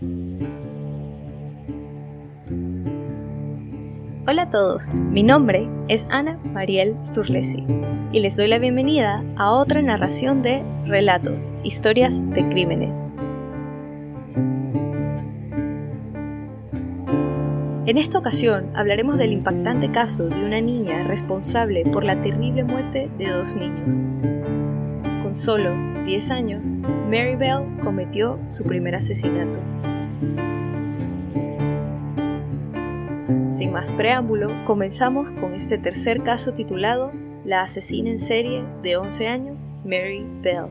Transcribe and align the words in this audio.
Hola 0.00 0.42
a 4.42 4.50
todos, 4.50 4.94
mi 4.94 5.24
nombre 5.24 5.68
es 5.88 6.06
Ana 6.08 6.38
Mariel 6.44 6.94
Sturlesi 7.00 7.64
y 8.12 8.20
les 8.20 8.36
doy 8.36 8.46
la 8.46 8.60
bienvenida 8.60 9.24
a 9.36 9.50
otra 9.50 9.82
narración 9.82 10.42
de 10.42 10.62
Relatos, 10.86 11.52
Historias 11.64 12.24
de 12.30 12.48
Crímenes. 12.48 12.94
En 17.86 17.98
esta 17.98 18.20
ocasión 18.20 18.70
hablaremos 18.76 19.18
del 19.18 19.32
impactante 19.32 19.90
caso 19.90 20.28
de 20.28 20.44
una 20.44 20.60
niña 20.60 21.08
responsable 21.08 21.82
por 21.86 22.04
la 22.04 22.22
terrible 22.22 22.62
muerte 22.62 23.10
de 23.18 23.30
dos 23.30 23.56
niños. 23.56 23.96
Con 25.24 25.34
solo 25.34 25.74
10 26.04 26.30
años, 26.30 26.62
Mary 27.10 27.34
Bell 27.34 27.64
cometió 27.82 28.38
su 28.46 28.62
primer 28.62 28.94
asesinato. 28.94 29.77
Sin 33.58 33.72
más 33.72 33.92
preámbulo, 33.92 34.52
comenzamos 34.66 35.32
con 35.32 35.52
este 35.52 35.78
tercer 35.78 36.22
caso 36.22 36.54
titulado 36.54 37.10
La 37.44 37.62
asesina 37.62 38.08
en 38.08 38.20
serie 38.20 38.64
de 38.84 38.96
11 38.96 39.26
años, 39.26 39.68
Mary 39.84 40.24
Bell. 40.42 40.66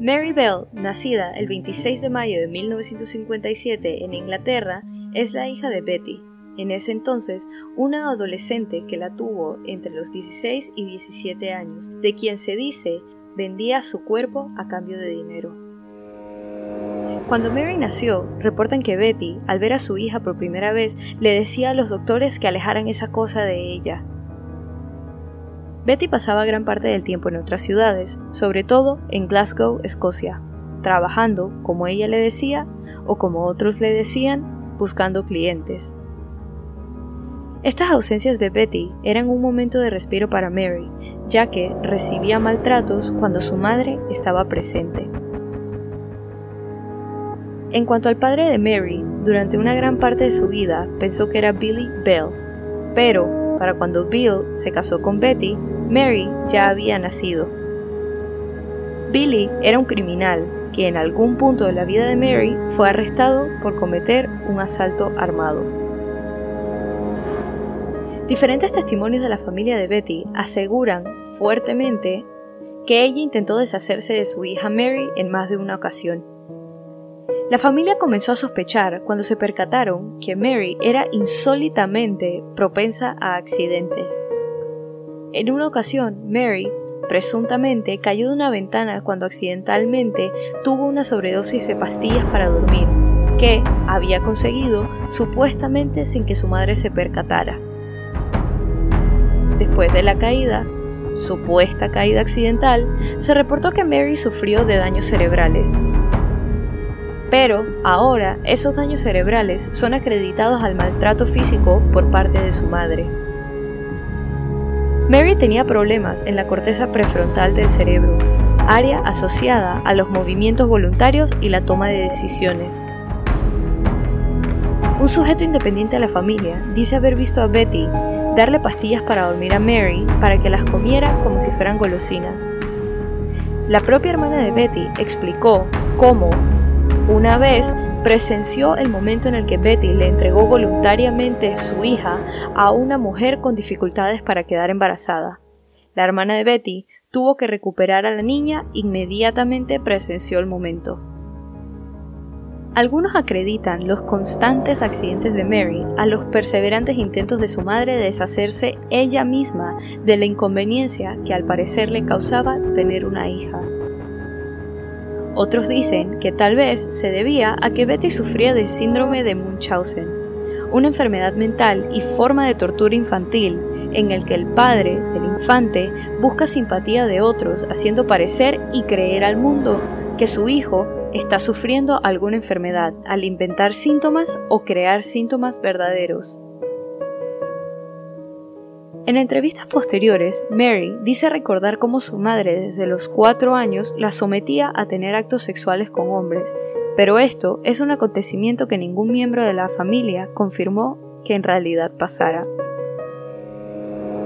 Mary 0.00 0.32
Bell, 0.32 0.66
nacida 0.72 1.30
el 1.38 1.46
26 1.46 2.02
de 2.02 2.10
mayo 2.10 2.40
de 2.40 2.48
1957 2.48 4.04
en 4.04 4.12
Inglaterra, 4.12 4.82
es 5.14 5.34
la 5.34 5.48
hija 5.48 5.68
de 5.68 5.82
Betty, 5.82 6.20
en 6.56 6.72
ese 6.72 6.90
entonces 6.90 7.40
una 7.76 8.10
adolescente 8.10 8.82
que 8.88 8.96
la 8.96 9.14
tuvo 9.14 9.58
entre 9.66 9.92
los 9.92 10.10
16 10.10 10.72
y 10.74 10.84
17 10.84 11.52
años, 11.52 11.86
de 12.02 12.14
quien 12.16 12.38
se 12.38 12.56
dice 12.56 12.98
vendía 13.36 13.82
su 13.82 14.04
cuerpo 14.04 14.50
a 14.58 14.66
cambio 14.66 14.98
de 14.98 15.10
dinero. 15.10 15.67
Cuando 17.28 17.52
Mary 17.52 17.76
nació, 17.76 18.26
reportan 18.38 18.82
que 18.82 18.96
Betty, 18.96 19.38
al 19.46 19.58
ver 19.58 19.74
a 19.74 19.78
su 19.78 19.98
hija 19.98 20.20
por 20.20 20.38
primera 20.38 20.72
vez, 20.72 20.96
le 21.20 21.38
decía 21.38 21.70
a 21.70 21.74
los 21.74 21.90
doctores 21.90 22.38
que 22.38 22.48
alejaran 22.48 22.88
esa 22.88 23.08
cosa 23.08 23.42
de 23.42 23.70
ella. 23.70 24.02
Betty 25.84 26.08
pasaba 26.08 26.46
gran 26.46 26.64
parte 26.64 26.88
del 26.88 27.02
tiempo 27.02 27.28
en 27.28 27.36
otras 27.36 27.60
ciudades, 27.60 28.18
sobre 28.32 28.64
todo 28.64 28.98
en 29.10 29.28
Glasgow, 29.28 29.80
Escocia, 29.84 30.40
trabajando, 30.82 31.52
como 31.64 31.86
ella 31.86 32.08
le 32.08 32.16
decía, 32.16 32.66
o 33.04 33.18
como 33.18 33.44
otros 33.44 33.78
le 33.78 33.92
decían, 33.92 34.78
buscando 34.78 35.26
clientes. 35.26 35.92
Estas 37.62 37.90
ausencias 37.90 38.38
de 38.38 38.48
Betty 38.48 38.90
eran 39.02 39.28
un 39.28 39.42
momento 39.42 39.80
de 39.80 39.90
respiro 39.90 40.30
para 40.30 40.48
Mary, 40.48 40.90
ya 41.28 41.50
que 41.50 41.76
recibía 41.82 42.38
maltratos 42.38 43.12
cuando 43.12 43.42
su 43.42 43.54
madre 43.58 43.98
estaba 44.10 44.46
presente. 44.46 45.10
En 47.70 47.84
cuanto 47.84 48.08
al 48.08 48.16
padre 48.16 48.46
de 48.46 48.58
Mary, 48.58 49.04
durante 49.24 49.58
una 49.58 49.74
gran 49.74 49.98
parte 49.98 50.24
de 50.24 50.30
su 50.30 50.48
vida 50.48 50.88
pensó 50.98 51.28
que 51.28 51.36
era 51.36 51.52
Billy 51.52 51.86
Bell, 52.02 52.28
pero 52.94 53.28
para 53.58 53.74
cuando 53.74 54.06
Bill 54.06 54.40
se 54.54 54.72
casó 54.72 55.02
con 55.02 55.20
Betty, 55.20 55.54
Mary 55.90 56.30
ya 56.48 56.68
había 56.68 56.98
nacido. 56.98 57.46
Billy 59.12 59.50
era 59.62 59.78
un 59.78 59.84
criminal 59.84 60.46
que 60.74 60.88
en 60.88 60.96
algún 60.96 61.36
punto 61.36 61.66
de 61.66 61.72
la 61.72 61.84
vida 61.84 62.06
de 62.06 62.16
Mary 62.16 62.56
fue 62.70 62.88
arrestado 62.88 63.48
por 63.62 63.78
cometer 63.78 64.30
un 64.48 64.60
asalto 64.60 65.12
armado. 65.18 65.62
Diferentes 68.28 68.72
testimonios 68.72 69.22
de 69.22 69.28
la 69.28 69.38
familia 69.38 69.76
de 69.76 69.88
Betty 69.88 70.24
aseguran 70.34 71.04
fuertemente 71.34 72.24
que 72.86 73.04
ella 73.04 73.18
intentó 73.18 73.58
deshacerse 73.58 74.14
de 74.14 74.24
su 74.24 74.46
hija 74.46 74.70
Mary 74.70 75.06
en 75.16 75.30
más 75.30 75.50
de 75.50 75.58
una 75.58 75.74
ocasión 75.74 76.37
la 77.50 77.58
familia 77.58 77.96
comenzó 77.98 78.32
a 78.32 78.36
sospechar 78.36 79.00
cuando 79.04 79.24
se 79.24 79.34
percataron 79.34 80.18
que 80.20 80.36
Mary 80.36 80.76
era 80.82 81.06
insólitamente 81.12 82.44
propensa 82.54 83.16
a 83.22 83.36
accidentes. 83.36 84.12
En 85.32 85.50
una 85.50 85.66
ocasión, 85.66 86.30
Mary, 86.30 86.70
presuntamente, 87.08 88.00
cayó 88.00 88.28
de 88.28 88.34
una 88.34 88.50
ventana 88.50 89.02
cuando 89.02 89.24
accidentalmente 89.24 90.30
tuvo 90.62 90.84
una 90.84 91.04
sobredosis 91.04 91.66
de 91.66 91.74
pastillas 91.74 92.24
para 92.26 92.50
dormir, 92.50 92.86
que 93.38 93.62
había 93.86 94.20
conseguido 94.20 94.86
supuestamente 95.08 96.04
sin 96.04 96.26
que 96.26 96.34
su 96.34 96.48
madre 96.48 96.76
se 96.76 96.90
percatara. 96.90 97.58
Después 99.58 99.90
de 99.94 100.02
la 100.02 100.18
caída, 100.18 100.66
supuesta 101.14 101.90
caída 101.90 102.20
accidental, 102.20 102.86
se 103.20 103.32
reportó 103.32 103.72
que 103.72 103.84
Mary 103.84 104.16
sufrió 104.16 104.66
de 104.66 104.76
daños 104.76 105.06
cerebrales, 105.06 105.72
pero 107.30 107.64
ahora 107.84 108.38
esos 108.44 108.76
daños 108.76 109.00
cerebrales 109.00 109.68
son 109.72 109.94
acreditados 109.94 110.62
al 110.62 110.74
maltrato 110.74 111.26
físico 111.26 111.82
por 111.92 112.10
parte 112.10 112.40
de 112.40 112.52
su 112.52 112.66
madre. 112.66 113.06
Mary 115.08 115.36
tenía 115.36 115.64
problemas 115.64 116.22
en 116.26 116.36
la 116.36 116.46
corteza 116.46 116.92
prefrontal 116.92 117.54
del 117.54 117.70
cerebro, 117.70 118.18
área 118.66 118.98
asociada 119.00 119.80
a 119.84 119.94
los 119.94 120.08
movimientos 120.10 120.68
voluntarios 120.68 121.30
y 121.40 121.48
la 121.48 121.62
toma 121.62 121.88
de 121.88 122.00
decisiones. 122.00 122.84
Un 125.00 125.08
sujeto 125.08 125.44
independiente 125.44 125.96
de 125.96 126.00
la 126.00 126.08
familia 126.08 126.62
dice 126.74 126.96
haber 126.96 127.14
visto 127.14 127.40
a 127.40 127.46
Betty 127.46 127.86
darle 128.36 128.60
pastillas 128.60 129.02
para 129.02 129.28
dormir 129.28 129.54
a 129.54 129.58
Mary 129.58 130.06
para 130.20 130.42
que 130.42 130.50
las 130.50 130.68
comiera 130.70 131.12
como 131.22 131.40
si 131.40 131.50
fueran 131.52 131.78
golosinas. 131.78 132.40
La 133.68 133.80
propia 133.80 134.10
hermana 134.10 134.36
de 134.38 134.50
Betty 134.50 134.88
explicó 134.98 135.66
cómo, 135.96 136.30
una 137.08 137.38
vez 137.38 137.74
presenció 138.04 138.76
el 138.76 138.90
momento 138.90 139.28
en 139.28 139.34
el 139.34 139.46
que 139.46 139.56
Betty 139.56 139.88
le 139.88 140.06
entregó 140.06 140.46
voluntariamente 140.46 141.56
su 141.56 141.84
hija 141.84 142.18
a 142.54 142.70
una 142.70 142.98
mujer 142.98 143.40
con 143.40 143.54
dificultades 143.54 144.22
para 144.22 144.44
quedar 144.44 144.70
embarazada. 144.70 145.40
La 145.94 146.04
hermana 146.04 146.34
de 146.36 146.44
Betty 146.44 146.86
tuvo 147.10 147.36
que 147.36 147.46
recuperar 147.46 148.06
a 148.06 148.14
la 148.14 148.22
niña, 148.22 148.66
inmediatamente 148.72 149.80
presenció 149.80 150.38
el 150.38 150.46
momento. 150.46 151.00
Algunos 152.74 153.16
acreditan 153.16 153.88
los 153.88 154.02
constantes 154.02 154.82
accidentes 154.82 155.34
de 155.34 155.42
Mary 155.42 155.84
a 155.96 156.06
los 156.06 156.26
perseverantes 156.26 156.96
intentos 156.96 157.40
de 157.40 157.48
su 157.48 157.62
madre 157.62 157.96
de 157.96 158.04
deshacerse 158.04 158.78
ella 158.90 159.24
misma 159.24 159.76
de 160.04 160.16
la 160.16 160.26
inconveniencia 160.26 161.18
que 161.24 161.34
al 161.34 161.44
parecer 161.44 161.90
le 161.90 162.04
causaba 162.04 162.58
tener 162.74 163.04
una 163.04 163.28
hija. 163.28 163.60
Otros 165.40 165.68
dicen 165.68 166.18
que 166.18 166.32
tal 166.32 166.56
vez 166.56 166.84
se 166.90 167.12
debía 167.12 167.54
a 167.62 167.70
que 167.70 167.86
Betty 167.86 168.10
sufría 168.10 168.54
del 168.54 168.68
síndrome 168.68 169.22
de 169.22 169.36
Munchausen, 169.36 170.08
una 170.72 170.88
enfermedad 170.88 171.32
mental 171.34 171.90
y 171.92 172.00
forma 172.00 172.44
de 172.44 172.56
tortura 172.56 172.96
infantil 172.96 173.56
en 173.92 174.10
el 174.10 174.24
que 174.24 174.34
el 174.34 174.48
padre 174.48 175.00
del 175.00 175.24
infante 175.38 175.92
busca 176.20 176.48
simpatía 176.48 177.06
de 177.06 177.20
otros, 177.20 177.64
haciendo 177.70 178.08
parecer 178.08 178.60
y 178.72 178.82
creer 178.82 179.22
al 179.22 179.36
mundo 179.36 179.80
que 180.18 180.26
su 180.26 180.48
hijo 180.48 180.88
está 181.12 181.38
sufriendo 181.38 182.00
alguna 182.02 182.38
enfermedad 182.38 182.92
al 183.06 183.22
inventar 183.22 183.74
síntomas 183.74 184.40
o 184.48 184.64
crear 184.64 185.04
síntomas 185.04 185.60
verdaderos. 185.62 186.40
En 189.08 189.16
entrevistas 189.16 189.66
posteriores, 189.66 190.44
Mary 190.50 190.94
dice 191.02 191.30
recordar 191.30 191.78
cómo 191.78 191.98
su 191.98 192.18
madre 192.18 192.60
desde 192.60 192.86
los 192.86 193.08
cuatro 193.08 193.54
años 193.54 193.94
la 193.96 194.10
sometía 194.10 194.70
a 194.74 194.84
tener 194.84 195.14
actos 195.14 195.40
sexuales 195.40 195.88
con 195.88 196.10
hombres, 196.10 196.44
pero 196.94 197.18
esto 197.18 197.58
es 197.64 197.80
un 197.80 197.90
acontecimiento 197.90 198.68
que 198.68 198.76
ningún 198.76 199.10
miembro 199.10 199.46
de 199.46 199.54
la 199.54 199.70
familia 199.70 200.28
confirmó 200.34 200.98
que 201.24 201.34
en 201.34 201.42
realidad 201.42 201.90
pasara. 201.98 202.44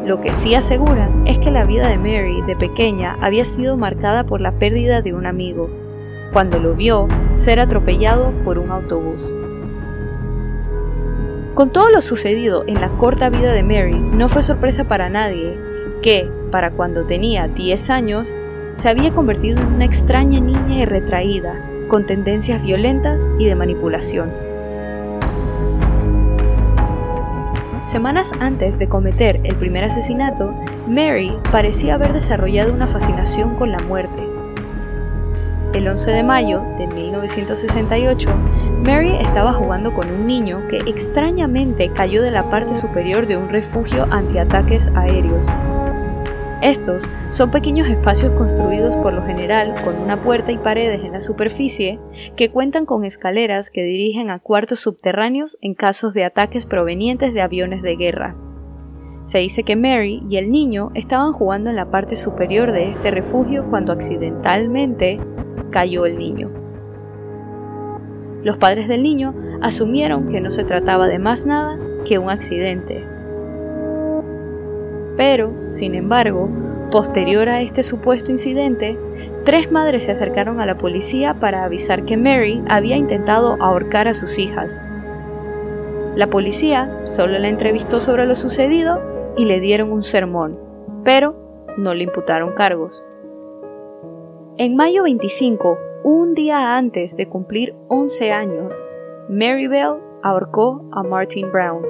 Lo 0.05 0.21
que 0.21 0.33
sí 0.33 0.57
aseguran 0.57 1.29
es 1.29 1.39
que 1.39 1.53
la 1.53 1.63
vida 1.65 1.87
de 1.87 1.97
Mary 1.97 2.43
de 2.45 2.57
pequeña 2.57 3.17
había 3.21 3.45
sido 3.45 3.77
marcada 3.77 4.25
por 4.25 4.41
la 4.41 4.59
pérdida 4.59 5.01
de 5.01 5.15
un 5.15 5.27
amigo, 5.27 5.71
cuando 6.33 6.59
lo 6.59 6.75
vio 6.75 7.07
ser 7.35 7.61
atropellado 7.61 8.33
por 8.43 8.59
un 8.59 8.73
autobús. 8.73 9.33
Con 11.55 11.71
todo 11.71 11.91
lo 11.91 12.01
sucedido 12.01 12.65
en 12.67 12.81
la 12.81 12.89
corta 12.97 13.29
vida 13.29 13.53
de 13.53 13.63
Mary, 13.63 13.95
no 13.95 14.31
fue 14.31 14.41
sorpresa 14.41 14.85
para 14.85 15.11
nadie 15.11 15.59
que, 16.01 16.27
para 16.51 16.71
cuando 16.71 17.05
tenía 17.05 17.47
10 17.47 17.91
años, 17.91 18.35
se 18.73 18.89
había 18.89 19.13
convertido 19.13 19.61
en 19.61 19.67
una 19.67 19.85
extraña 19.85 20.41
niña 20.41 20.79
y 20.79 20.87
retraída, 20.87 21.63
con 21.89 22.07
tendencias 22.07 22.63
violentas 22.63 23.29
y 23.39 23.45
de 23.45 23.55
manipulación. 23.55 24.31
Semanas 27.85 28.31
antes 28.41 28.79
de 28.79 28.89
cometer 28.89 29.39
el 29.45 29.55
primer 29.57 29.85
asesinato, 29.85 30.55
Mary 30.89 31.37
parecía 31.51 31.97
haber 31.97 32.15
desarrollado 32.15 32.73
una 32.73 32.87
fascinación 32.87 33.57
con 33.57 33.71
la 33.71 33.79
muerte, 33.81 34.23
el 35.75 35.87
11 35.87 36.11
de 36.13 36.23
mayo 36.23 36.63
de 36.79 36.87
1968, 36.87 38.29
Mary 38.85 39.17
estaba 39.21 39.53
jugando 39.53 39.95
con 39.95 40.11
un 40.11 40.27
niño 40.27 40.67
que 40.69 40.79
extrañamente 40.79 41.93
cayó 41.93 42.21
de 42.21 42.33
la 42.33 42.51
parte 42.51 42.75
superior 42.75 43.29
de 43.29 43.37
un 43.37 43.49
refugio 43.49 44.09
antiataques 44.11 44.89
aéreos. 44.97 45.47
Estos 46.63 47.09
son 47.29 47.53
pequeños 47.53 47.89
espacios 47.89 48.33
construidos 48.33 48.97
por 48.97 49.13
lo 49.13 49.25
general 49.25 49.77
con 49.85 50.01
una 50.01 50.21
puerta 50.21 50.51
y 50.51 50.59
paredes 50.59 51.05
en 51.05 51.13
la 51.13 51.21
superficie 51.21 52.01
que 52.35 52.51
cuentan 52.51 52.85
con 52.85 53.05
escaleras 53.05 53.71
que 53.71 53.85
dirigen 53.85 54.31
a 54.31 54.41
cuartos 54.41 54.81
subterráneos 54.81 55.59
en 55.61 55.75
casos 55.75 56.13
de 56.13 56.25
ataques 56.25 56.67
provenientes 56.67 57.35
de 57.35 57.41
aviones 57.41 57.83
de 57.83 57.95
guerra. 57.95 58.37
Se 59.27 59.39
dice 59.39 59.63
que 59.63 59.77
Mary 59.77 60.25
y 60.29 60.39
el 60.39 60.51
niño 60.51 60.91
estaban 60.95 61.33
jugando 61.33 61.71
en 61.71 61.77
la 61.77 61.93
parte 61.93 62.17
superior 62.17 62.73
de 62.73 62.91
este 62.91 63.13
refugio 63.13 63.65
cuando 63.71 63.93
accidentalmente 63.93 65.21
cayó 65.71 66.05
el 66.05 66.19
niño. 66.19 66.62
Los 68.43 68.59
padres 68.59 68.89
del 68.89 69.03
niño 69.03 69.35
asumieron 69.61 70.29
que 70.29 70.41
no 70.41 70.51
se 70.51 70.65
trataba 70.65 71.07
de 71.07 71.19
más 71.19 71.47
nada 71.47 71.79
que 72.05 72.19
un 72.19 72.31
accidente. 72.31 73.05
Pero, 75.17 75.53
sin 75.69 75.95
embargo, 75.95 76.49
posterior 76.91 77.49
a 77.49 77.61
este 77.61 77.83
supuesto 77.83 78.33
incidente, 78.33 78.99
tres 79.45 79.71
madres 79.71 80.05
se 80.05 80.13
acercaron 80.13 80.61
a 80.61 80.67
la 80.67 80.79
policía 80.79 81.35
para 81.35 81.65
avisar 81.65 82.05
que 82.05 82.17
Mary 82.17 82.63
había 82.69 82.97
intentado 82.97 83.57
ahorcar 83.61 84.09
a 84.09 84.15
sus 84.15 84.39
hijas. 84.39 84.81
La 86.17 86.27
policía 86.27 87.01
solo 87.05 87.39
la 87.39 87.49
entrevistó 87.49 88.01
sobre 88.01 88.27
lo 88.27 88.35
sucedido 88.35 89.01
y 89.37 89.45
le 89.45 89.61
dieron 89.61 89.91
un 89.91 90.03
sermón, 90.03 90.59
pero 91.05 91.37
no 91.79 91.95
le 91.95 92.05
imputaron 92.05 92.53
cargos. 92.53 93.03
En 94.59 94.77
mayo 94.77 95.05
25, 95.05 95.79
un 96.05 96.35
día 96.35 96.77
antes 96.77 97.17
de 97.17 97.29
cumplir 97.29 97.75
11 97.89 98.33
años, 98.33 98.75
Mary 99.29 99.69
Bell 99.69 99.95
ahorcó 100.23 100.85
a 100.93 101.03
Martin 101.03 101.51
Brown, 101.53 101.83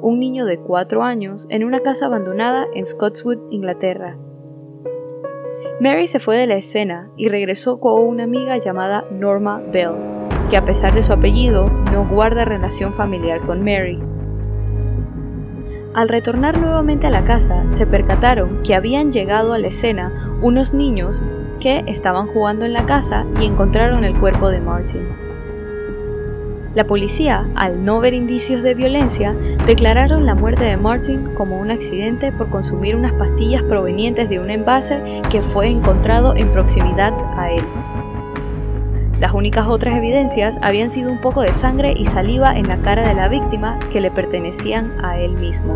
un 0.00 0.18
niño 0.18 0.46
de 0.46 0.58
4 0.58 1.02
años, 1.02 1.46
en 1.50 1.64
una 1.64 1.80
casa 1.80 2.06
abandonada 2.06 2.66
en 2.74 2.86
Scotswood, 2.86 3.50
Inglaterra. 3.50 4.16
Mary 5.80 6.06
se 6.06 6.20
fue 6.20 6.36
de 6.36 6.46
la 6.46 6.56
escena 6.56 7.10
y 7.16 7.28
regresó 7.28 7.80
con 7.80 8.02
una 8.02 8.24
amiga 8.24 8.56
llamada 8.58 9.04
Norma 9.10 9.60
Bell, 9.72 9.92
que 10.48 10.56
a 10.56 10.64
pesar 10.64 10.94
de 10.94 11.02
su 11.02 11.12
apellido 11.12 11.66
no 11.92 12.08
guarda 12.08 12.44
relación 12.44 12.94
familiar 12.94 13.40
con 13.42 13.62
Mary. 13.62 13.98
Al 15.92 16.08
retornar 16.08 16.58
nuevamente 16.58 17.08
a 17.08 17.10
la 17.10 17.24
casa, 17.24 17.64
se 17.72 17.86
percataron 17.86 18.62
que 18.62 18.74
habían 18.74 19.12
llegado 19.12 19.52
a 19.52 19.58
la 19.58 19.68
escena 19.68 20.29
unos 20.40 20.72
niños 20.74 21.22
que 21.60 21.84
estaban 21.86 22.26
jugando 22.26 22.64
en 22.64 22.72
la 22.72 22.86
casa 22.86 23.26
y 23.40 23.44
encontraron 23.44 24.04
el 24.04 24.18
cuerpo 24.18 24.48
de 24.48 24.60
Martin. 24.60 25.08
La 26.74 26.84
policía, 26.84 27.48
al 27.56 27.84
no 27.84 27.98
ver 27.98 28.14
indicios 28.14 28.62
de 28.62 28.74
violencia, 28.74 29.34
declararon 29.66 30.24
la 30.24 30.36
muerte 30.36 30.64
de 30.64 30.76
Martin 30.76 31.34
como 31.34 31.58
un 31.58 31.72
accidente 31.72 32.30
por 32.30 32.48
consumir 32.48 32.94
unas 32.94 33.12
pastillas 33.14 33.64
provenientes 33.64 34.28
de 34.28 34.38
un 34.38 34.50
envase 34.50 35.20
que 35.30 35.42
fue 35.42 35.68
encontrado 35.68 36.36
en 36.36 36.48
proximidad 36.52 37.12
a 37.36 37.50
él. 37.50 37.64
Las 39.18 39.34
únicas 39.34 39.66
otras 39.66 39.96
evidencias 39.96 40.58
habían 40.62 40.90
sido 40.90 41.10
un 41.10 41.20
poco 41.20 41.42
de 41.42 41.52
sangre 41.52 41.92
y 41.94 42.06
saliva 42.06 42.56
en 42.56 42.68
la 42.68 42.78
cara 42.78 43.06
de 43.06 43.14
la 43.14 43.28
víctima 43.28 43.78
que 43.92 44.00
le 44.00 44.12
pertenecían 44.12 44.92
a 45.04 45.18
él 45.18 45.32
mismo. 45.32 45.74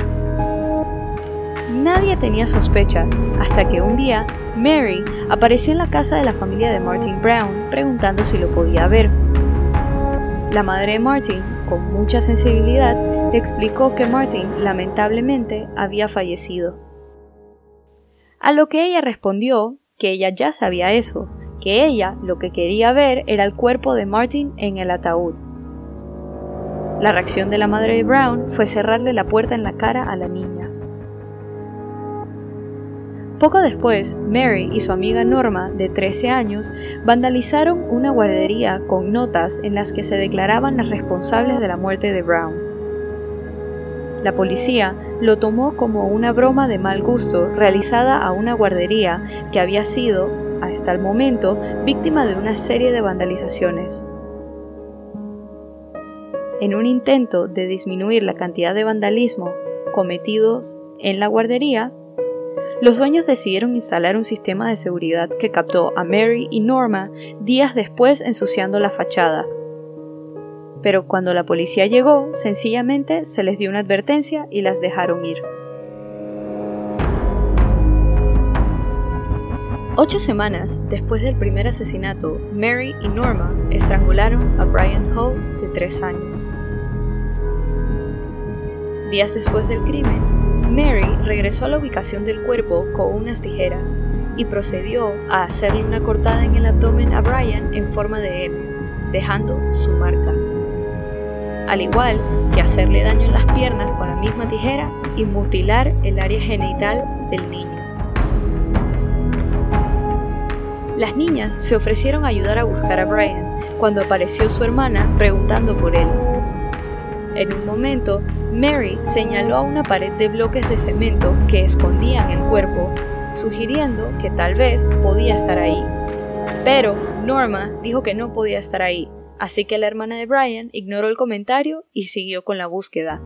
Nadie 1.74 2.16
tenía 2.16 2.46
sospechas 2.46 3.08
hasta 3.40 3.68
que 3.68 3.82
un 3.82 3.96
día 3.96 4.26
Mary 4.56 5.02
apareció 5.28 5.72
en 5.72 5.78
la 5.78 5.88
casa 5.88 6.16
de 6.16 6.24
la 6.24 6.32
familia 6.32 6.70
de 6.70 6.78
Martin 6.78 7.20
Brown 7.20 7.66
preguntando 7.68 8.22
si 8.22 8.38
lo 8.38 8.48
podía 8.54 8.86
ver. 8.86 9.10
La 10.52 10.62
madre 10.62 10.92
de 10.92 10.98
Martin, 11.00 11.42
con 11.68 11.92
mucha 11.92 12.20
sensibilidad, 12.20 12.96
le 13.32 13.38
explicó 13.38 13.96
que 13.96 14.06
Martin 14.06 14.62
lamentablemente 14.62 15.66
había 15.76 16.08
fallecido. 16.08 16.76
A 18.38 18.52
lo 18.52 18.68
que 18.68 18.86
ella 18.86 19.00
respondió 19.00 19.78
que 19.98 20.12
ella 20.12 20.30
ya 20.32 20.52
sabía 20.52 20.92
eso, 20.92 21.28
que 21.60 21.84
ella 21.84 22.14
lo 22.22 22.38
que 22.38 22.52
quería 22.52 22.92
ver 22.92 23.24
era 23.26 23.42
el 23.42 23.54
cuerpo 23.54 23.94
de 23.94 24.06
Martin 24.06 24.52
en 24.58 24.78
el 24.78 24.92
ataúd. 24.92 25.34
La 27.00 27.10
reacción 27.10 27.50
de 27.50 27.58
la 27.58 27.66
madre 27.66 27.96
de 27.96 28.04
Brown 28.04 28.52
fue 28.52 28.64
cerrarle 28.64 29.12
la 29.12 29.24
puerta 29.24 29.56
en 29.56 29.64
la 29.64 29.72
cara 29.72 30.04
a 30.04 30.14
la 30.14 30.28
niña. 30.28 30.70
Poco 33.44 33.61
después, 33.61 34.17
Mary 34.17 34.70
y 34.73 34.81
su 34.81 34.91
amiga 34.91 35.23
Norma, 35.23 35.69
de 35.69 35.91
13 35.91 36.31
años, 36.31 36.73
vandalizaron 37.05 37.85
una 37.91 38.11
guardería 38.11 38.81
con 38.87 39.12
notas 39.12 39.61
en 39.62 39.75
las 39.75 39.93
que 39.93 40.02
se 40.02 40.17
declaraban 40.17 40.79
las 40.79 40.88
responsables 40.88 41.61
de 41.61 41.69
la 41.69 41.76
muerte 41.76 42.11
de 42.11 42.23
Brown. 42.23 42.55
La 44.23 44.32
policía 44.32 44.94
lo 45.20 45.37
tomó 45.37 45.76
como 45.76 46.08
una 46.08 46.32
broma 46.32 46.69
de 46.69 46.79
mal 46.79 47.02
gusto 47.02 47.46
realizada 47.49 48.17
a 48.17 48.32
una 48.32 48.55
guardería 48.55 49.23
que 49.52 49.61
había 49.61 49.85
sido, 49.85 50.31
hasta 50.62 50.93
el 50.93 51.00
momento, 51.00 51.58
víctima 51.85 52.25
de 52.25 52.37
una 52.37 52.56
serie 52.56 52.93
de 52.93 53.02
vandalizaciones. 53.02 54.02
En 56.62 56.75
un 56.75 56.87
intento 56.87 57.46
de 57.46 57.67
disminuir 57.67 58.23
la 58.23 58.37
cantidad 58.37 58.75
de 58.75 58.85
vandalismo 58.85 59.52
cometidos 59.93 60.79
en 60.99 61.20
la 61.20 61.26
guardería, 61.26 61.93
los 62.84 62.98
dueños 62.98 63.25
decidieron 63.25 63.75
instalar 63.75 64.14
un 64.14 64.25
sistema 64.25 64.69
de 64.69 64.76
seguridad 64.76 65.31
que 65.40 65.50
captó 65.50 65.96
a 65.96 66.04
Mary 66.04 66.48
y 66.50 66.60
Norma 66.60 67.10
días 67.40 67.75
después 67.75 68.20
ensuciando 68.20 68.78
la 68.78 68.90
fachada. 68.90 69.46
Pero 70.82 71.06
cuando 71.06 71.32
la 71.32 71.44
policía 71.44 71.86
llegó, 71.86 72.28
sencillamente 72.34 73.25
se 73.25 73.42
les 73.42 73.56
dio 73.56 73.70
una 73.70 73.78
advertencia 73.78 74.46
y 74.50 74.60
las 74.60 74.78
dejaron 74.82 75.25
ir. 75.25 75.38
Ocho 79.96 80.19
semanas 80.19 80.78
después 80.90 81.22
del 81.22 81.36
primer 81.36 81.66
asesinato, 81.66 82.38
Mary 82.52 82.94
y 83.00 83.08
Norma 83.08 83.50
estrangularon 83.70 84.60
a 84.60 84.66
Brian 84.66 85.16
Hall 85.16 85.32
de 85.62 85.69
tres 85.69 86.02
años. 86.02 86.46
Días 89.10 89.34
después 89.34 89.69
del 89.69 89.81
crimen, 89.84 90.33
Mary 90.70 91.05
regresó 91.25 91.66
a 91.66 91.69
la 91.69 91.78
ubicación 91.78 92.25
del 92.25 92.43
cuerpo 92.43 92.87
con 92.93 93.14
unas 93.14 93.40
tijeras 93.40 93.88
y 94.37 94.44
procedió 94.44 95.12
a 95.31 95.44
hacerle 95.44 95.84
una 95.84 96.00
cortada 96.00 96.44
en 96.44 96.56
el 96.56 96.66
abdomen 96.66 97.12
a 97.12 97.20
Brian 97.20 97.72
en 97.75 97.93
forma 97.93 98.19
de 98.19 98.46
M, 98.46 98.56
dejando 99.12 99.58
su 99.72 99.93
marca. 99.93 100.32
Al 101.69 101.81
igual 101.81 102.20
que 102.55 102.61
hacerle 102.61 103.05
daño 103.05 103.26
en 103.26 103.32
las 103.32 103.46
piernas 103.52 103.94
con 103.94 104.08
la 104.08 104.16
misma 104.16 104.49
tijera 104.49 104.90
y 105.16 105.25
mutilar 105.25 105.93
el 106.02 106.19
área 106.19 106.40
genital 106.40 107.05
del 107.31 107.49
niño. 107.50 107.75
Las 110.96 111.17
niñas 111.17 111.55
se 111.58 111.75
ofrecieron 111.75 112.25
a 112.25 112.28
ayudar 112.28 112.58
a 112.58 112.64
buscar 112.64 113.00
a 113.00 113.05
Brian 113.05 113.60
cuando 113.78 114.00
apareció 114.00 114.48
su 114.48 114.62
hermana 114.62 115.08
preguntando 115.19 115.77
por 115.77 115.96
él. 115.96 116.08
En 117.34 117.53
un 117.53 117.67
momento, 117.67 118.22
Mary 118.55 118.99
señaló 119.01 119.56
a 119.56 119.63
una 119.63 119.82
pared 119.82 120.13
de 120.13 120.29
bloques 120.29 120.69
de 120.70 120.79
cemento 120.79 121.34
que 121.49 121.65
escondían 121.65 122.31
el 122.31 122.39
cuerpo, 122.49 122.89
sugiriendo 123.34 124.17
que 124.23 124.31
tal 124.31 124.55
vez 124.55 124.89
podía 125.03 125.34
estar 125.34 125.58
ahí. 125.58 125.84
Pero 126.65 126.94
Norma 127.25 127.73
dijo 127.82 128.05
que 128.05 128.15
no 128.15 128.32
podía 128.32 128.61
estar 128.61 128.81
ahí, 128.81 129.08
así 129.41 129.65
que 129.65 129.77
la 129.77 129.89
hermana 129.89 130.17
de 130.17 130.27
Brian 130.27 130.69
ignoró 130.70 131.08
el 131.08 131.17
comentario 131.17 131.84
y 131.93 132.05
siguió 132.05 132.44
con 132.44 132.56
la 132.56 132.69
búsqueda. 132.69 133.20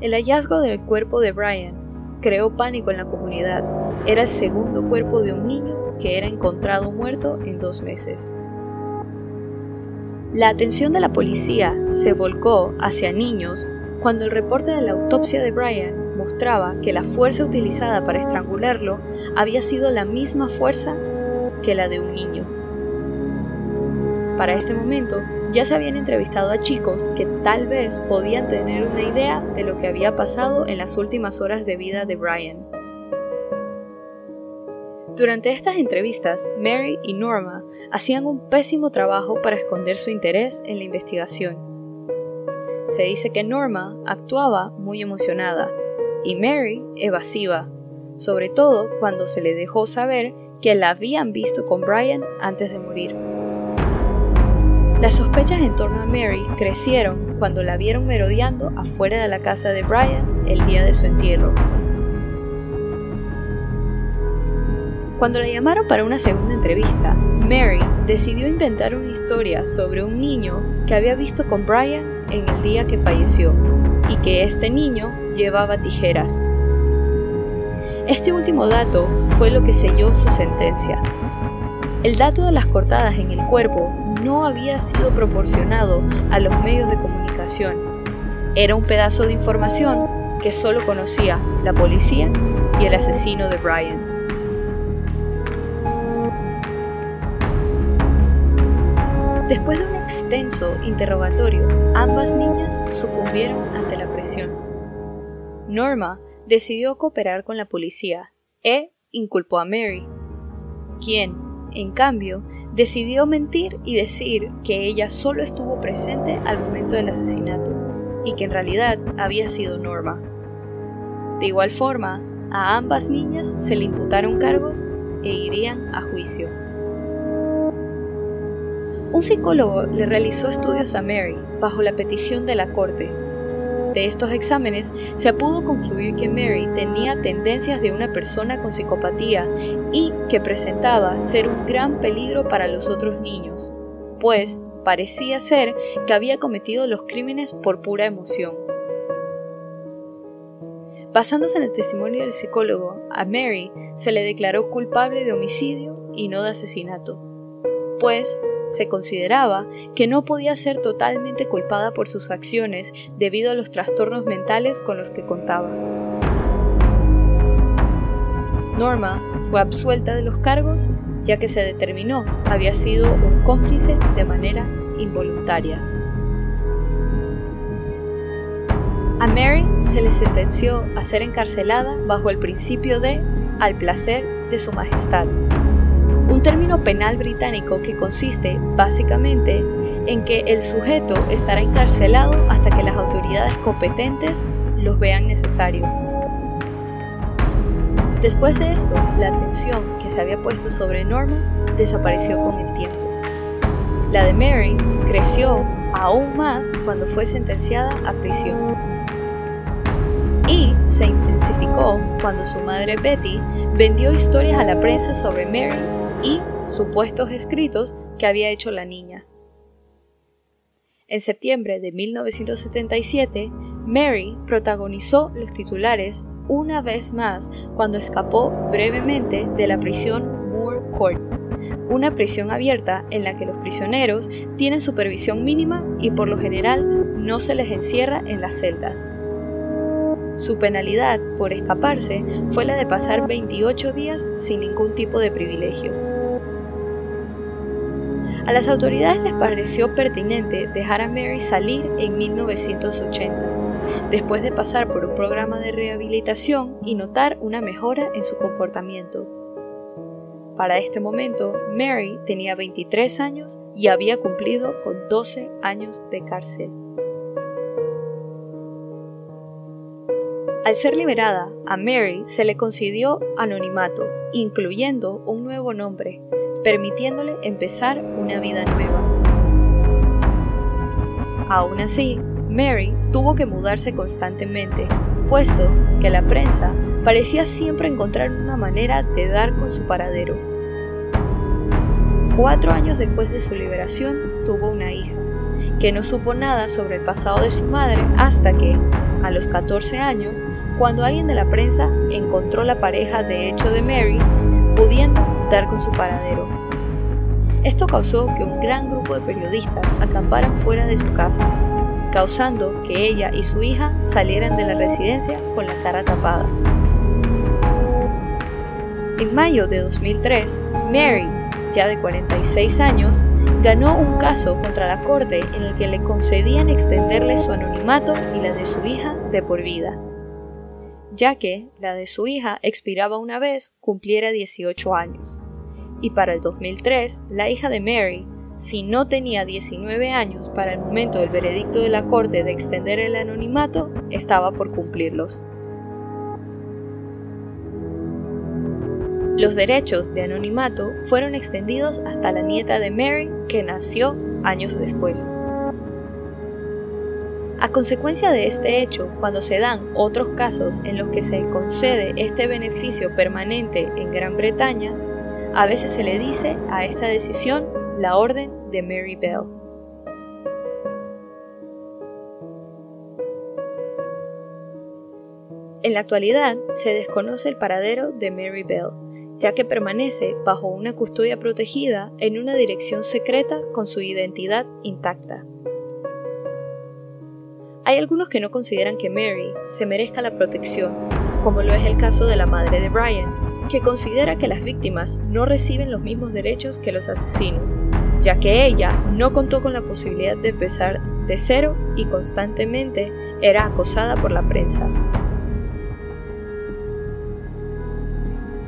El 0.00 0.14
hallazgo 0.14 0.60
del 0.60 0.80
cuerpo 0.80 1.20
de 1.20 1.32
Brian 1.32 2.18
creó 2.22 2.56
pánico 2.56 2.90
en 2.90 2.96
la 2.96 3.04
comunidad. 3.04 3.64
Era 4.06 4.22
el 4.22 4.28
segundo 4.28 4.88
cuerpo 4.88 5.20
de 5.20 5.34
un 5.34 5.46
niño 5.46 5.98
que 6.00 6.16
era 6.16 6.26
encontrado 6.26 6.90
muerto 6.90 7.38
en 7.44 7.58
dos 7.58 7.82
meses. 7.82 8.32
La 10.32 10.50
atención 10.50 10.92
de 10.92 11.00
la 11.00 11.08
policía 11.08 11.74
se 11.88 12.12
volcó 12.12 12.74
hacia 12.80 13.12
niños 13.12 13.66
cuando 14.02 14.26
el 14.26 14.30
reporte 14.30 14.72
de 14.72 14.82
la 14.82 14.92
autopsia 14.92 15.42
de 15.42 15.50
Brian 15.52 16.18
mostraba 16.18 16.74
que 16.82 16.92
la 16.92 17.02
fuerza 17.02 17.46
utilizada 17.46 18.04
para 18.04 18.20
estrangularlo 18.20 18.98
había 19.36 19.62
sido 19.62 19.90
la 19.90 20.04
misma 20.04 20.50
fuerza 20.50 20.94
que 21.62 21.74
la 21.74 21.88
de 21.88 22.00
un 22.00 22.12
niño. 22.12 22.46
Para 24.36 24.52
este 24.52 24.74
momento 24.74 25.22
ya 25.50 25.64
se 25.64 25.74
habían 25.74 25.96
entrevistado 25.96 26.50
a 26.50 26.60
chicos 26.60 27.08
que 27.16 27.24
tal 27.42 27.66
vez 27.66 27.98
podían 28.10 28.48
tener 28.48 28.86
una 28.86 29.00
idea 29.00 29.40
de 29.56 29.64
lo 29.64 29.80
que 29.80 29.88
había 29.88 30.14
pasado 30.14 30.66
en 30.66 30.76
las 30.76 30.98
últimas 30.98 31.40
horas 31.40 31.64
de 31.64 31.76
vida 31.76 32.04
de 32.04 32.16
Brian. 32.16 32.77
Durante 35.18 35.50
estas 35.50 35.74
entrevistas, 35.74 36.48
Mary 36.60 36.96
y 37.02 37.12
Norma 37.12 37.64
hacían 37.90 38.24
un 38.24 38.48
pésimo 38.48 38.90
trabajo 38.90 39.42
para 39.42 39.56
esconder 39.56 39.96
su 39.96 40.10
interés 40.10 40.62
en 40.64 40.78
la 40.78 40.84
investigación. 40.84 41.56
Se 42.90 43.02
dice 43.02 43.30
que 43.30 43.42
Norma 43.42 43.96
actuaba 44.06 44.70
muy 44.70 45.02
emocionada 45.02 45.72
y 46.22 46.36
Mary 46.36 46.80
evasiva, 46.94 47.68
sobre 48.16 48.48
todo 48.48 48.88
cuando 49.00 49.26
se 49.26 49.40
le 49.40 49.56
dejó 49.56 49.86
saber 49.86 50.34
que 50.62 50.76
la 50.76 50.90
habían 50.90 51.32
visto 51.32 51.66
con 51.66 51.80
Brian 51.80 52.22
antes 52.40 52.70
de 52.70 52.78
morir. 52.78 53.16
Las 55.00 55.16
sospechas 55.16 55.60
en 55.60 55.74
torno 55.74 56.00
a 56.00 56.06
Mary 56.06 56.44
crecieron 56.56 57.34
cuando 57.40 57.64
la 57.64 57.76
vieron 57.76 58.06
merodeando 58.06 58.70
afuera 58.76 59.20
de 59.20 59.28
la 59.28 59.40
casa 59.40 59.70
de 59.70 59.82
Brian 59.82 60.46
el 60.46 60.64
día 60.64 60.84
de 60.84 60.92
su 60.92 61.06
entierro. 61.06 61.77
Cuando 65.18 65.40
la 65.40 65.48
llamaron 65.48 65.88
para 65.88 66.04
una 66.04 66.16
segunda 66.16 66.54
entrevista, 66.54 67.12
Mary 67.12 67.80
decidió 68.06 68.46
inventar 68.46 68.94
una 68.94 69.10
historia 69.10 69.66
sobre 69.66 70.04
un 70.04 70.20
niño 70.20 70.62
que 70.86 70.94
había 70.94 71.16
visto 71.16 71.44
con 71.48 71.66
Brian 71.66 72.24
en 72.30 72.48
el 72.48 72.62
día 72.62 72.86
que 72.86 72.98
falleció 72.98 73.52
y 74.08 74.16
que 74.18 74.44
este 74.44 74.70
niño 74.70 75.12
llevaba 75.34 75.76
tijeras. 75.78 76.40
Este 78.06 78.32
último 78.32 78.68
dato 78.68 79.08
fue 79.38 79.50
lo 79.50 79.64
que 79.64 79.72
selló 79.72 80.14
su 80.14 80.30
sentencia. 80.30 81.02
El 82.04 82.14
dato 82.14 82.44
de 82.44 82.52
las 82.52 82.66
cortadas 82.66 83.16
en 83.16 83.32
el 83.32 83.44
cuerpo 83.46 83.92
no 84.22 84.46
había 84.46 84.78
sido 84.78 85.10
proporcionado 85.10 86.00
a 86.30 86.38
los 86.38 86.56
medios 86.62 86.88
de 86.90 86.96
comunicación. 86.96 87.74
Era 88.54 88.76
un 88.76 88.84
pedazo 88.84 89.24
de 89.24 89.32
información 89.32 90.38
que 90.40 90.52
solo 90.52 90.86
conocía 90.86 91.40
la 91.64 91.72
policía 91.72 92.30
y 92.80 92.86
el 92.86 92.94
asesino 92.94 93.48
de 93.48 93.56
Brian. 93.56 94.17
Después 99.48 99.78
de 99.78 99.86
un 99.86 99.94
extenso 99.94 100.76
interrogatorio, 100.84 101.66
ambas 101.94 102.34
niñas 102.34 102.78
sucumbieron 102.94 103.74
ante 103.74 103.96
la 103.96 104.12
presión. 104.12 104.50
Norma 105.68 106.20
decidió 106.46 106.98
cooperar 106.98 107.44
con 107.44 107.56
la 107.56 107.64
policía 107.64 108.34
e 108.62 108.92
inculpó 109.10 109.58
a 109.58 109.64
Mary, 109.64 110.06
quien, 111.02 111.34
en 111.72 111.92
cambio, 111.92 112.42
decidió 112.74 113.24
mentir 113.24 113.78
y 113.86 113.96
decir 113.96 114.50
que 114.64 114.86
ella 114.86 115.08
solo 115.08 115.42
estuvo 115.42 115.80
presente 115.80 116.34
al 116.44 116.60
momento 116.60 116.96
del 116.96 117.08
asesinato 117.08 117.74
y 118.26 118.34
que 118.34 118.44
en 118.44 118.50
realidad 118.50 118.98
había 119.16 119.48
sido 119.48 119.78
Norma. 119.78 120.20
De 121.40 121.46
igual 121.46 121.70
forma, 121.70 122.22
a 122.50 122.76
ambas 122.76 123.08
niñas 123.08 123.54
se 123.56 123.76
le 123.76 123.84
imputaron 123.84 124.38
cargos 124.38 124.84
e 125.24 125.32
irían 125.32 125.94
a 125.94 126.02
juicio. 126.02 126.67
Un 129.10 129.22
psicólogo 129.22 129.84
le 129.84 130.04
realizó 130.04 130.48
estudios 130.48 130.94
a 130.94 131.00
Mary 131.00 131.36
bajo 131.60 131.80
la 131.80 131.94
petición 131.94 132.44
de 132.44 132.54
la 132.54 132.72
corte. 132.74 133.10
De 133.94 134.04
estos 134.04 134.30
exámenes 134.32 134.92
se 135.14 135.32
pudo 135.32 135.64
concluir 135.64 136.14
que 136.14 136.28
Mary 136.28 136.68
tenía 136.74 137.20
tendencias 137.22 137.80
de 137.80 137.90
una 137.90 138.12
persona 138.12 138.60
con 138.60 138.70
psicopatía 138.70 139.48
y 139.92 140.12
que 140.28 140.40
presentaba 140.40 141.18
ser 141.20 141.48
un 141.48 141.64
gran 141.64 142.00
peligro 142.00 142.48
para 142.48 142.68
los 142.68 142.90
otros 142.90 143.18
niños, 143.22 143.72
pues 144.20 144.60
parecía 144.84 145.40
ser 145.40 145.74
que 146.06 146.12
había 146.12 146.38
cometido 146.38 146.86
los 146.86 147.02
crímenes 147.08 147.54
por 147.54 147.80
pura 147.80 148.04
emoción. 148.04 148.54
Basándose 151.14 151.56
en 151.56 151.64
el 151.64 151.72
testimonio 151.72 152.20
del 152.20 152.32
psicólogo, 152.32 153.00
a 153.10 153.24
Mary 153.24 153.72
se 153.94 154.12
le 154.12 154.22
declaró 154.22 154.68
culpable 154.68 155.24
de 155.24 155.32
homicidio 155.32 156.10
y 156.14 156.28
no 156.28 156.42
de 156.42 156.50
asesinato, 156.50 157.18
pues 157.98 158.38
se 158.68 158.88
consideraba 158.88 159.66
que 159.94 160.06
no 160.06 160.24
podía 160.24 160.56
ser 160.56 160.80
totalmente 160.80 161.46
culpada 161.48 161.92
por 161.92 162.08
sus 162.08 162.30
acciones 162.30 162.92
debido 163.16 163.50
a 163.50 163.54
los 163.54 163.70
trastornos 163.70 164.24
mentales 164.24 164.80
con 164.82 164.98
los 164.98 165.10
que 165.10 165.24
contaba. 165.24 165.68
Norma 168.78 169.22
fue 169.50 169.60
absuelta 169.60 170.14
de 170.14 170.22
los 170.22 170.38
cargos 170.38 170.88
ya 171.28 171.36
que 171.36 171.46
se 171.46 171.60
determinó 171.60 172.24
había 172.46 172.72
sido 172.72 173.12
un 173.12 173.42
cómplice 173.44 173.96
de 174.16 174.24
manera 174.24 174.66
involuntaria. 174.98 175.78
A 179.20 179.26
Mary 179.26 179.66
se 179.90 180.00
le 180.00 180.10
sentenció 180.10 180.84
a 180.96 181.02
ser 181.02 181.22
encarcelada 181.22 181.96
bajo 182.06 182.30
el 182.30 182.38
principio 182.38 182.98
de 182.98 183.20
al 183.60 183.76
placer 183.76 184.24
de 184.48 184.58
su 184.58 184.72
majestad, 184.72 185.26
un 186.28 186.42
término 186.42 186.82
penal 186.84 187.16
británico 187.16 187.80
que 187.80 187.96
consiste 187.96 188.58
básicamente 188.76 189.64
en 190.06 190.24
que 190.24 190.40
el 190.40 190.60
sujeto 190.60 191.14
estará 191.30 191.60
encarcelado 191.60 192.32
hasta 192.50 192.70
que 192.70 192.82
las 192.82 192.96
autoridades 192.96 193.56
competentes 193.58 194.44
los 194.76 194.98
vean 194.98 195.26
necesario. 195.26 195.86
Después 198.20 198.58
de 198.58 198.72
esto, 198.72 198.94
la 199.18 199.28
atención 199.28 199.82
que 200.02 200.10
se 200.10 200.20
había 200.20 200.38
puesto 200.38 200.68
sobre 200.68 201.04
Norma 201.04 201.36
desapareció 201.76 202.38
con 202.42 202.58
el 202.58 202.72
tiempo. 202.74 202.98
La 204.12 204.24
de 204.24 204.32
Mary 204.32 204.76
creció 205.06 205.64
aún 205.94 206.36
más 206.36 206.66
cuando 206.84 207.06
fue 207.06 207.26
sentenciada 207.26 207.90
a 208.06 208.12
prisión. 208.14 208.76
Y 210.48 210.74
se 210.86 211.06
intensificó 211.06 212.00
cuando 212.20 212.44
su 212.44 212.58
madre 212.60 212.96
Betty 212.96 213.38
vendió 213.74 214.12
historias 214.12 214.58
a 214.58 214.64
la 214.64 214.80
prensa 214.80 215.14
sobre 215.14 215.44
Mary 215.44 215.97
y 216.22 216.40
supuestos 216.64 217.30
escritos 217.30 217.94
que 218.18 218.26
había 218.26 218.50
hecho 218.50 218.70
la 218.70 218.84
niña. 218.84 219.26
En 221.06 221.20
septiembre 221.20 221.80
de 221.80 221.90
1977, 221.92 223.50
Mary 223.86 224.36
protagonizó 224.46 225.30
los 225.34 225.54
titulares 225.54 226.24
una 226.48 226.82
vez 226.82 227.12
más 227.14 227.50
cuando 227.76 227.98
escapó 227.98 228.50
brevemente 228.70 229.46
de 229.56 229.66
la 229.66 229.78
prisión 229.78 230.50
Moore 230.50 230.80
Court, 230.98 231.22
una 231.88 232.14
prisión 232.14 232.50
abierta 232.50 233.06
en 233.10 233.24
la 233.24 233.38
que 233.38 233.46
los 233.46 233.56
prisioneros 233.58 234.28
tienen 234.56 234.80
supervisión 234.80 235.44
mínima 235.44 235.84
y 236.00 236.10
por 236.10 236.28
lo 236.28 236.38
general 236.38 237.24
no 237.24 237.38
se 237.38 237.54
les 237.54 237.70
encierra 237.70 238.22
en 238.26 238.40
las 238.40 238.58
celdas. 238.60 239.10
Su 240.36 240.58
penalidad 240.58 241.18
por 241.36 241.52
escaparse 241.52 242.22
fue 242.50 242.64
la 242.64 242.76
de 242.76 242.86
pasar 242.86 243.26
28 243.26 243.92
días 243.92 244.30
sin 244.34 244.60
ningún 244.60 244.94
tipo 244.94 245.18
de 245.18 245.30
privilegio. 245.30 246.07
A 248.48 248.52
las 248.52 248.66
autoridades 248.66 249.22
les 249.22 249.34
pareció 249.34 249.94
pertinente 249.94 250.68
dejar 250.68 251.02
a 251.02 251.06
Mary 251.06 251.38
salir 251.38 251.84
en 251.98 252.16
1980, 252.16 254.08
después 254.10 254.42
de 254.42 254.50
pasar 254.50 254.88
por 254.88 255.04
un 255.04 255.14
programa 255.14 255.58
de 255.58 255.70
rehabilitación 255.70 256.78
y 256.82 256.94
notar 256.94 257.36
una 257.42 257.60
mejora 257.60 258.10
en 258.14 258.22
su 258.22 258.38
comportamiento. 258.38 259.28
Para 260.56 260.78
este 260.78 260.98
momento, 260.98 261.52
Mary 261.76 262.18
tenía 262.26 262.54
23 262.54 263.20
años 263.20 263.58
y 263.76 263.88
había 263.88 264.16
cumplido 264.16 264.82
con 264.82 264.96
12 265.10 265.50
años 265.60 266.02
de 266.10 266.24
cárcel. 266.24 266.70
Al 270.68 270.74
ser 270.74 270.94
liberada, 270.94 271.48
a 271.66 271.78
Mary 271.78 272.24
se 272.26 272.44
le 272.44 272.58
concedió 272.58 273.20
anonimato, 273.38 274.06
incluyendo 274.34 275.14
un 275.24 275.42
nuevo 275.44 275.72
nombre, 275.72 276.20
permitiéndole 276.62 277.36
empezar 277.42 278.04
una 278.04 278.38
vida 278.38 278.66
nueva. 278.66 279.00
Aún 281.48 281.80
así, 281.80 282.20
Mary 282.50 282.94
tuvo 283.12 283.34
que 283.34 283.46
mudarse 283.46 283.94
constantemente, 283.94 284.86
puesto 285.30 285.70
que 286.02 286.10
la 286.10 286.20
prensa 286.20 286.74
parecía 287.02 287.46
siempre 287.46 287.88
encontrar 287.88 288.30
una 288.30 288.58
manera 288.58 289.02
de 289.02 289.26
dar 289.26 289.58
con 289.58 289.70
su 289.70 289.84
paradero. 289.84 290.36
Cuatro 292.36 292.72
años 292.72 292.98
después 292.98 293.30
de 293.30 293.40
su 293.40 293.54
liberación, 293.54 294.44
tuvo 294.44 294.68
una 294.68 294.92
hija, 294.92 295.14
que 295.80 295.92
no 295.92 296.02
supo 296.02 296.34
nada 296.34 296.68
sobre 296.68 296.96
el 296.96 297.06
pasado 297.06 297.40
de 297.40 297.50
su 297.50 297.64
madre 297.64 297.96
hasta 298.18 298.52
que, 298.52 298.76
a 299.22 299.30
los 299.30 299.48
14 299.48 299.98
años, 299.98 300.44
cuando 300.78 301.04
alguien 301.04 301.26
de 301.26 301.34
la 301.34 301.44
prensa 301.44 301.90
encontró 302.10 302.62
la 302.62 302.78
pareja 302.78 303.22
de 303.22 303.50
hecho 303.50 303.68
de 303.70 303.82
Mary, 303.82 304.18
pudiendo 304.76 305.20
dar 305.50 305.68
con 305.68 305.80
su 305.80 305.90
paradero. 305.90 306.48
Esto 307.64 307.86
causó 307.86 308.26
que 308.36 308.44
un 308.44 308.60
gran 308.60 308.88
grupo 308.90 309.14
de 309.14 309.20
periodistas 309.22 309.84
acamparan 310.00 310.56
fuera 310.58 310.86
de 310.86 310.96
su 310.96 311.12
casa, 311.14 311.44
causando 312.12 312.84
que 312.84 313.08
ella 313.08 313.32
y 313.34 313.42
su 313.42 313.62
hija 313.62 313.92
salieran 314.00 314.56
de 314.56 314.66
la 314.66 314.74
residencia 314.74 315.38
con 315.56 315.66
la 315.66 315.74
cara 315.82 316.04
tapada. 316.04 316.46
En 319.18 319.34
mayo 319.34 319.66
de 319.66 319.80
2003, 319.80 320.60
Mary, 320.92 321.26
ya 321.74 321.88
de 321.88 321.98
46 321.98 322.78
años, 322.78 323.24
ganó 323.64 323.98
un 323.98 324.18
caso 324.18 324.54
contra 324.62 324.86
la 324.86 325.02
corte 325.02 325.40
en 325.40 325.62
el 325.64 325.74
que 325.74 325.88
le 325.88 326.00
concedían 326.00 326.68
extenderle 326.68 327.36
su 327.36 327.50
anonimato 327.50 328.14
y 328.36 328.40
la 328.40 328.52
de 328.52 328.64
su 328.64 328.84
hija 328.84 329.16
de 329.32 329.42
por 329.42 329.60
vida, 329.60 329.98
ya 331.18 331.34
que 331.34 331.66
la 331.80 331.94
de 331.94 332.06
su 332.06 332.28
hija 332.28 332.60
expiraba 332.62 333.18
una 333.18 333.40
vez 333.40 333.76
cumpliera 333.80 334.30
18 334.30 334.94
años 334.94 335.40
y 336.00 336.10
para 336.10 336.32
el 336.32 336.40
2003 336.40 337.20
la 337.28 337.50
hija 337.50 337.68
de 337.68 337.80
Mary, 337.80 338.24
si 338.54 338.84
no 338.84 339.08
tenía 339.08 339.44
19 339.44 340.12
años 340.12 340.48
para 340.54 340.74
el 340.74 340.78
momento 340.78 341.18
del 341.18 341.28
veredicto 341.28 341.80
de 341.80 341.88
la 341.88 342.06
corte 342.06 342.44
de 342.44 342.52
extender 342.52 343.00
el 343.00 343.16
anonimato, 343.16 343.90
estaba 344.10 344.52
por 344.52 344.72
cumplirlos. 344.72 345.42
Los 349.36 349.56
derechos 349.56 350.14
de 350.14 350.22
anonimato 350.22 350.90
fueron 351.08 351.34
extendidos 351.34 352.00
hasta 352.00 352.32
la 352.32 352.42
nieta 352.42 352.78
de 352.78 352.90
Mary, 352.90 353.28
que 353.48 353.64
nació 353.64 354.16
años 354.44 354.78
después. 354.78 355.24
A 357.60 357.70
consecuencia 357.70 358.30
de 358.30 358.46
este 358.46 358.80
hecho, 358.82 359.10
cuando 359.18 359.40
se 359.40 359.58
dan 359.58 359.90
otros 359.96 360.28
casos 360.36 360.80
en 360.84 360.96
los 360.96 361.08
que 361.08 361.22
se 361.22 361.40
concede 361.50 362.14
este 362.16 362.46
beneficio 362.46 363.14
permanente 363.16 363.90
en 363.96 364.12
Gran 364.12 364.36
Bretaña, 364.36 364.94
A 365.54 365.66
veces 365.66 365.92
se 365.94 366.04
le 366.04 366.18
dice 366.18 366.56
a 366.70 366.84
esta 366.84 367.06
decisión 367.06 367.66
la 367.98 368.16
Orden 368.16 368.70
de 368.70 368.82
Mary 368.82 369.16
Bell. 369.16 369.40
En 375.82 375.94
la 375.94 376.00
actualidad 376.00 376.56
se 376.74 376.90
desconoce 376.90 377.48
el 377.48 377.56
paradero 377.56 378.12
de 378.12 378.30
Mary 378.30 378.62
Bell, 378.62 378.90
ya 379.38 379.52
que 379.52 379.64
permanece 379.64 380.36
bajo 380.44 380.68
una 380.68 380.92
custodia 380.92 381.38
protegida 381.38 382.12
en 382.18 382.38
una 382.38 382.54
dirección 382.54 383.02
secreta 383.02 383.60
con 383.72 383.86
su 383.86 384.00
identidad 384.00 384.66
intacta. 384.82 385.44
Hay 387.88 387.96
algunos 387.96 388.28
que 388.28 388.38
no 388.38 388.50
consideran 388.50 388.98
que 388.98 389.08
Mary 389.08 389.54
se 389.66 389.86
merezca 389.86 390.20
la 390.20 390.36
protección, 390.36 390.92
como 391.42 391.62
lo 391.62 391.72
es 391.72 391.86
el 391.86 391.96
caso 391.96 392.26
de 392.26 392.36
la 392.36 392.44
madre 392.44 392.82
de 392.82 392.90
Brian, 392.90 393.32
que 393.70 393.80
considera 393.80 394.36
que 394.36 394.46
las 394.46 394.62
víctimas 394.62 395.16
no 395.30 395.46
reciben 395.46 395.90
los 395.90 396.02
mismos 396.02 396.34
derechos 396.34 396.78
que 396.78 396.92
los 396.92 397.08
asesinos, 397.08 397.78
ya 398.20 398.38
que 398.38 398.66
ella 398.66 398.92
no 399.14 399.32
contó 399.32 399.62
con 399.62 399.72
la 399.72 399.80
posibilidad 399.80 400.36
de 400.36 400.50
empezar 400.50 401.00
de 401.28 401.38
cero 401.38 401.74
y 401.96 402.04
constantemente 402.04 403.10
era 403.40 403.64
acosada 403.64 404.16
por 404.16 404.32
la 404.32 404.46
prensa. 404.46 404.86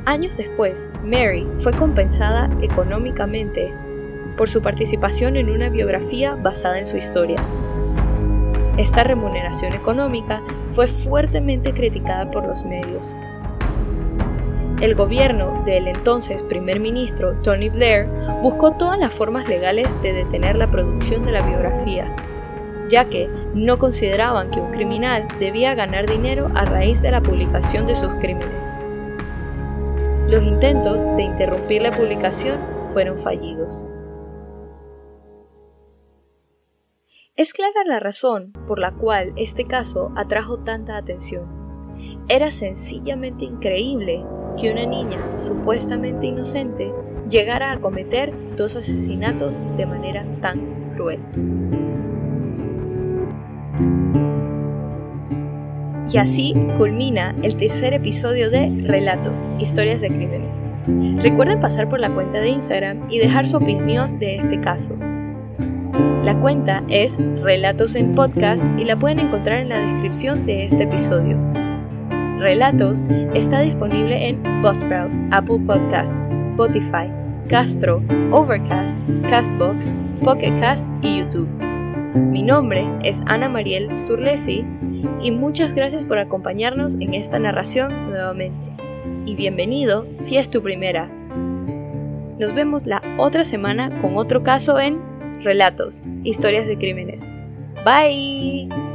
Años 0.05 0.35
después, 0.35 0.89
Mary 1.03 1.47
fue 1.59 1.73
compensada 1.73 2.49
económicamente 2.63 3.71
por 4.35 4.49
su 4.49 4.63
participación 4.63 5.35
en 5.35 5.51
una 5.51 5.69
biografía 5.69 6.33
basada 6.33 6.79
en 6.79 6.87
su 6.87 6.97
historia, 6.97 7.37
esta 8.77 9.03
remuneración 9.03 9.73
económica 9.73 10.41
fue 10.73 10.87
fuertemente 10.87 11.73
criticada 11.73 12.29
por 12.31 12.45
los 12.45 12.63
medios. 12.63 13.11
El 14.81 14.95
gobierno 14.95 15.61
del 15.63 15.87
entonces 15.87 16.41
primer 16.43 16.79
ministro 16.79 17.33
Tony 17.43 17.69
Blair 17.69 18.07
buscó 18.41 18.71
todas 18.71 18.97
las 18.97 19.13
formas 19.13 19.47
legales 19.47 19.87
de 20.01 20.13
detener 20.13 20.55
la 20.55 20.71
producción 20.71 21.23
de 21.23 21.33
la 21.33 21.45
biografía, 21.45 22.15
ya 22.89 23.05
que 23.05 23.29
no 23.53 23.77
consideraban 23.77 24.49
que 24.49 24.59
un 24.59 24.71
criminal 24.71 25.27
debía 25.39 25.75
ganar 25.75 26.09
dinero 26.09 26.49
a 26.55 26.65
raíz 26.65 27.01
de 27.01 27.11
la 27.11 27.21
publicación 27.21 27.85
de 27.85 27.93
sus 27.93 28.11
crímenes. 28.15 28.65
Los 30.27 30.41
intentos 30.41 31.05
de 31.15 31.23
interrumpir 31.23 31.83
la 31.83 31.91
publicación 31.91 32.57
fueron 32.93 33.19
fallidos. 33.19 33.85
Es 37.41 37.53
clara 37.53 37.83
la 37.87 37.99
razón 37.99 38.53
por 38.67 38.77
la 38.77 38.91
cual 38.91 39.33
este 39.35 39.65
caso 39.65 40.11
atrajo 40.15 40.59
tanta 40.59 40.95
atención. 40.95 41.47
Era 42.29 42.51
sencillamente 42.51 43.45
increíble 43.45 44.23
que 44.59 44.71
una 44.71 44.85
niña 44.85 45.35
supuestamente 45.35 46.27
inocente 46.27 46.93
llegara 47.31 47.71
a 47.71 47.79
cometer 47.79 48.31
dos 48.55 48.75
asesinatos 48.75 49.59
de 49.75 49.87
manera 49.87 50.23
tan 50.39 50.91
cruel. 50.93 51.19
Y 56.11 56.17
así 56.19 56.53
culmina 56.77 57.35
el 57.41 57.57
tercer 57.57 57.95
episodio 57.95 58.51
de 58.51 58.69
Relatos, 58.85 59.39
Historias 59.57 59.99
de 59.99 60.09
Crímenes. 60.09 61.23
Recuerden 61.23 61.59
pasar 61.59 61.89
por 61.89 61.99
la 61.99 62.13
cuenta 62.13 62.39
de 62.39 62.49
Instagram 62.49 63.07
y 63.09 63.17
dejar 63.17 63.47
su 63.47 63.57
opinión 63.57 64.19
de 64.19 64.35
este 64.35 64.61
caso. 64.61 64.95
La 66.23 66.39
cuenta 66.39 66.83
es 66.87 67.17
Relatos 67.41 67.95
en 67.95 68.13
Podcast 68.13 68.63
y 68.77 68.85
la 68.85 68.95
pueden 68.95 69.17
encontrar 69.17 69.57
en 69.57 69.69
la 69.69 69.79
descripción 69.79 70.45
de 70.45 70.65
este 70.65 70.83
episodio. 70.83 71.35
Relatos 72.37 73.05
está 73.33 73.61
disponible 73.61 74.29
en 74.29 74.61
Buzzsprout, 74.61 75.11
Apple 75.31 75.57
Podcasts, 75.65 76.29
Spotify, 76.51 77.11
Castro, 77.49 78.03
Overcast, 78.29 78.99
Castbox, 79.31 79.95
Pocket 80.23 80.59
Cast 80.59 80.91
y 81.01 81.21
YouTube. 81.21 81.49
Mi 82.13 82.43
nombre 82.43 82.87
es 83.01 83.19
Ana 83.25 83.49
Mariel 83.49 83.91
Sturlesi 83.91 84.63
y 85.23 85.31
muchas 85.31 85.73
gracias 85.73 86.05
por 86.05 86.19
acompañarnos 86.19 86.93
en 86.99 87.15
esta 87.15 87.39
narración 87.39 88.11
nuevamente. 88.11 88.71
Y 89.25 89.33
bienvenido 89.33 90.05
si 90.19 90.37
es 90.37 90.51
tu 90.51 90.61
primera. 90.61 91.09
Nos 92.37 92.53
vemos 92.53 92.85
la 92.85 93.01
otra 93.17 93.43
semana 93.43 93.89
con 94.01 94.17
otro 94.17 94.43
caso 94.43 94.79
en 94.79 95.10
Relatos, 95.43 96.03
historias 96.23 96.67
de 96.67 96.77
crímenes. 96.77 97.21
Bye. 97.85 98.90